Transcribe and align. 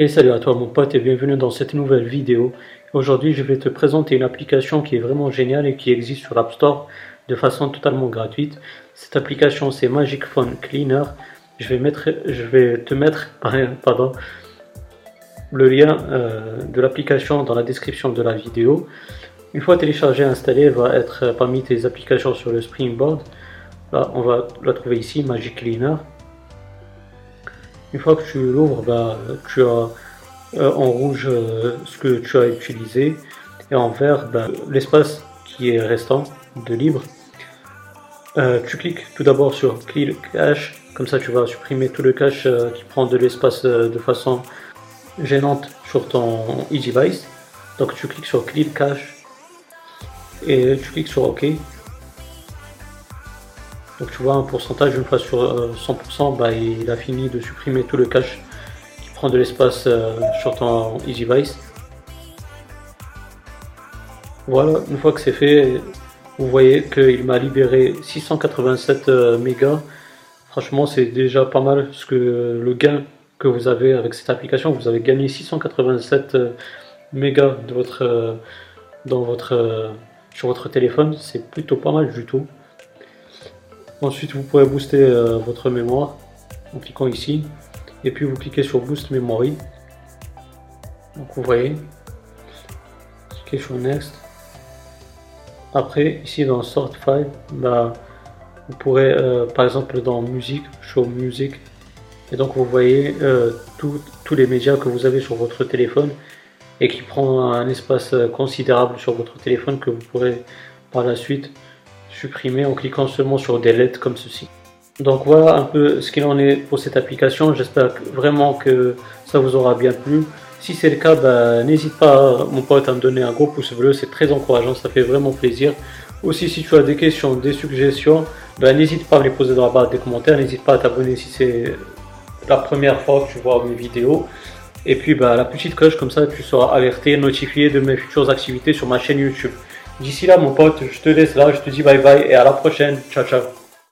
Et 0.00 0.06
salut 0.06 0.30
à 0.30 0.38
toi 0.38 0.54
mon 0.54 0.68
pote 0.68 0.94
et 0.94 1.00
bienvenue 1.00 1.36
dans 1.36 1.50
cette 1.50 1.74
nouvelle 1.74 2.06
vidéo. 2.06 2.52
Aujourd'hui 2.92 3.32
je 3.32 3.42
vais 3.42 3.58
te 3.58 3.68
présenter 3.68 4.14
une 4.14 4.22
application 4.22 4.80
qui 4.80 4.94
est 4.94 5.00
vraiment 5.00 5.32
géniale 5.32 5.66
et 5.66 5.74
qui 5.74 5.90
existe 5.90 6.22
sur 6.22 6.36
l'App 6.36 6.52
Store 6.52 6.86
de 7.26 7.34
façon 7.34 7.68
totalement 7.68 8.06
gratuite. 8.06 8.60
Cette 8.94 9.16
application 9.16 9.72
c'est 9.72 9.88
Magic 9.88 10.24
Phone 10.24 10.54
Cleaner. 10.62 11.02
Je 11.58 11.74
vais, 11.74 12.78
te 12.78 12.94
mettre 12.94 13.28
le 15.50 15.68
lien 15.68 15.96
euh, 16.12 16.62
de 16.62 16.80
l'application 16.80 17.42
dans 17.42 17.56
la 17.56 17.64
description 17.64 18.10
de 18.10 18.22
la 18.22 18.34
vidéo. 18.34 18.86
Une 19.52 19.62
fois 19.62 19.78
téléchargée 19.78 20.22
et 20.22 20.26
installée, 20.26 20.62
elle 20.62 20.74
va 20.74 20.94
être 20.94 21.34
parmi 21.36 21.64
tes 21.64 21.86
applications 21.86 22.34
sur 22.34 22.52
le 22.52 22.60
Springboard. 22.60 23.22
Là 23.92 24.12
on 24.14 24.20
va 24.20 24.46
la 24.62 24.74
trouver 24.74 24.96
ici, 24.98 25.24
Magic 25.24 25.56
Cleaner. 25.56 25.96
Une 27.92 28.00
fois 28.00 28.16
que 28.16 28.22
tu 28.22 28.38
l'ouvres, 28.38 28.82
bah, 28.82 29.18
tu 29.52 29.62
as 29.62 29.88
euh, 30.54 30.72
en 30.72 30.90
rouge 30.90 31.26
euh, 31.30 31.76
ce 31.84 31.98
que 31.98 32.18
tu 32.18 32.38
as 32.38 32.48
utilisé 32.48 33.16
et 33.70 33.74
en 33.74 33.90
vert 33.90 34.28
bah, 34.28 34.48
l'espace 34.70 35.22
qui 35.44 35.70
est 35.70 35.80
restant 35.80 36.24
de 36.56 36.74
libre. 36.74 37.02
Euh, 38.36 38.60
tu 38.66 38.78
cliques 38.78 39.04
tout 39.14 39.24
d'abord 39.24 39.54
sur 39.54 39.78
Clear 39.84 40.14
Cache, 40.32 40.80
comme 40.94 41.06
ça 41.06 41.18
tu 41.18 41.32
vas 41.32 41.46
supprimer 41.46 41.90
tout 41.90 42.02
le 42.02 42.12
cache 42.12 42.46
qui 42.74 42.84
prend 42.84 43.06
de 43.06 43.16
l'espace 43.16 43.64
de 43.64 43.98
façon 43.98 44.42
gênante 45.22 45.68
sur 45.90 46.08
ton 46.08 46.44
e-device. 46.72 47.26
Donc 47.78 47.94
tu 47.94 48.06
cliques 48.06 48.26
sur 48.26 48.44
Clear 48.46 48.72
Cache 48.74 49.24
et 50.46 50.78
tu 50.78 50.92
cliques 50.92 51.08
sur 51.08 51.24
OK. 51.24 51.44
Donc 54.00 54.12
tu 54.12 54.22
vois 54.22 54.34
un 54.34 54.42
pourcentage, 54.42 54.94
une 54.94 55.04
fois 55.04 55.18
sur 55.18 55.72
100%, 55.74 56.34
euh, 56.34 56.36
bah, 56.36 56.52
il 56.52 56.88
a 56.88 56.96
fini 56.96 57.28
de 57.28 57.40
supprimer 57.40 57.82
tout 57.82 57.96
le 57.96 58.06
cache 58.06 58.38
qui 59.02 59.10
prend 59.10 59.28
de 59.28 59.36
l'espace 59.36 59.84
euh, 59.88 60.20
sur 60.40 60.54
ton 60.54 60.98
EasyVice. 60.98 61.58
Voilà, 64.46 64.78
une 64.88 64.98
fois 64.98 65.12
que 65.12 65.20
c'est 65.20 65.32
fait, 65.32 65.80
vous 66.38 66.48
voyez 66.48 66.84
qu'il 66.84 67.24
m'a 67.24 67.38
libéré 67.38 67.94
687 68.02 69.08
euh, 69.08 69.36
mégas. 69.36 69.82
Franchement, 70.48 70.86
c'est 70.86 71.06
déjà 71.06 71.44
pas 71.44 71.60
mal 71.60 71.88
ce 71.92 72.06
que 72.06 72.14
le 72.62 72.74
gain 72.74 73.02
que 73.38 73.48
vous 73.48 73.66
avez 73.66 73.94
avec 73.94 74.14
cette 74.14 74.30
application. 74.30 74.70
Vous 74.70 74.86
avez 74.86 75.00
gagné 75.00 75.26
687 75.26 76.36
mégas 77.12 77.56
de 77.66 77.74
votre, 77.74 78.38
dans 79.06 79.22
votre, 79.22 79.92
sur 80.34 80.48
votre 80.48 80.68
téléphone. 80.68 81.14
C'est 81.18 81.50
plutôt 81.50 81.76
pas 81.76 81.92
mal 81.92 82.12
du 82.12 82.24
tout. 82.24 82.46
Ensuite, 84.00 84.32
vous 84.32 84.42
pourrez 84.42 84.64
booster 84.64 85.02
euh, 85.02 85.38
votre 85.38 85.70
mémoire 85.70 86.16
en 86.74 86.78
cliquant 86.78 87.08
ici. 87.08 87.44
Et 88.04 88.12
puis, 88.12 88.24
vous 88.24 88.36
cliquez 88.36 88.62
sur 88.62 88.78
Boost 88.80 89.10
Memory. 89.10 89.54
Donc, 91.16 91.26
vous 91.34 91.42
voyez. 91.42 91.74
Cliquez 93.30 93.58
sur 93.58 93.74
Next. 93.74 94.14
Après, 95.74 96.20
ici 96.24 96.44
dans 96.44 96.62
Sort 96.62 96.96
File, 96.96 97.26
bah, 97.52 97.92
vous 98.68 98.76
pourrez, 98.76 99.12
euh, 99.12 99.46
par 99.46 99.64
exemple, 99.64 100.00
dans 100.00 100.22
Musique, 100.22 100.64
Show 100.80 101.04
Music. 101.04 101.54
Et 102.30 102.36
donc, 102.36 102.54
vous 102.54 102.64
voyez 102.64 103.16
euh, 103.20 103.50
tous 103.78 104.34
les 104.34 104.46
médias 104.46 104.76
que 104.76 104.88
vous 104.88 105.06
avez 105.06 105.20
sur 105.20 105.34
votre 105.34 105.64
téléphone 105.64 106.10
et 106.80 106.86
qui 106.86 107.02
prend 107.02 107.52
un 107.52 107.68
espace 107.68 108.14
considérable 108.32 108.96
sur 109.00 109.14
votre 109.14 109.38
téléphone 109.38 109.80
que 109.80 109.90
vous 109.90 109.98
pourrez 110.12 110.44
par 110.92 111.02
la 111.02 111.16
suite 111.16 111.50
supprimer 112.20 112.64
en 112.64 112.74
cliquant 112.74 113.06
seulement 113.06 113.38
sur 113.38 113.60
Delete 113.60 113.98
comme 113.98 114.16
ceci. 114.16 114.48
Donc 115.00 115.22
voilà 115.24 115.54
un 115.54 115.62
peu 115.62 116.00
ce 116.00 116.10
qu'il 116.10 116.24
en 116.24 116.38
est 116.38 116.56
pour 116.56 116.78
cette 116.78 116.96
application. 116.96 117.54
J'espère 117.54 117.90
vraiment 118.12 118.54
que 118.54 118.96
ça 119.24 119.38
vous 119.38 119.54
aura 119.54 119.74
bien 119.74 119.92
plu. 119.92 120.24
Si 120.60 120.74
c'est 120.74 120.90
le 120.90 120.96
cas, 120.96 121.14
bah, 121.14 121.62
n'hésite 121.62 121.96
pas 121.96 122.44
mon 122.50 122.62
pote 122.62 122.88
à 122.88 122.92
me 122.92 123.00
donner 123.00 123.22
un 123.22 123.30
gros 123.30 123.46
pouce 123.46 123.72
bleu, 123.72 123.92
c'est 123.92 124.10
très 124.10 124.32
encourageant, 124.32 124.74
ça 124.74 124.88
fait 124.88 125.02
vraiment 125.02 125.30
plaisir. 125.30 125.72
Aussi 126.24 126.48
si 126.48 126.64
tu 126.64 126.74
as 126.74 126.82
des 126.82 126.96
questions, 126.96 127.34
des 127.34 127.52
suggestions, 127.52 128.24
bah, 128.58 128.72
n'hésite 128.72 129.06
pas 129.06 129.16
à 129.16 129.18
me 129.20 129.24
les 129.24 129.30
poser 129.30 129.54
dans 129.54 129.66
la 129.66 129.72
barre 129.72 129.88
des 129.88 129.98
commentaires, 129.98 130.36
n'hésite 130.36 130.64
pas 130.64 130.74
à 130.74 130.78
t'abonner 130.78 131.14
si 131.14 131.28
c'est 131.28 131.76
la 132.48 132.56
première 132.56 133.00
fois 133.02 133.24
que 133.24 133.32
tu 133.32 133.38
vois 133.38 133.64
mes 133.64 133.76
vidéos. 133.76 134.26
Et 134.84 134.96
puis 134.96 135.14
bah, 135.14 135.36
la 135.36 135.44
petite 135.44 135.76
cloche 135.76 135.96
comme 135.96 136.10
ça 136.10 136.26
tu 136.26 136.42
seras 136.42 136.74
alerté, 136.74 137.16
notifié 137.16 137.70
de 137.70 137.78
mes 137.78 137.96
futures 137.96 138.28
activités 138.30 138.72
sur 138.72 138.88
ma 138.88 138.98
chaîne 138.98 139.20
YouTube. 139.20 139.52
D'ici 140.00 140.26
là, 140.26 140.36
mon 140.36 140.54
pote, 140.54 140.82
je 140.92 141.00
te 141.00 141.08
laisse 141.08 141.34
là, 141.34 141.52
je 141.52 141.58
te 141.58 141.70
dis 141.70 141.82
bye 141.82 141.98
bye 141.98 142.22
et 142.22 142.34
à 142.34 142.44
la 142.44 142.52
prochaine. 142.52 143.00
Ciao, 143.10 143.24
ciao. 143.24 143.67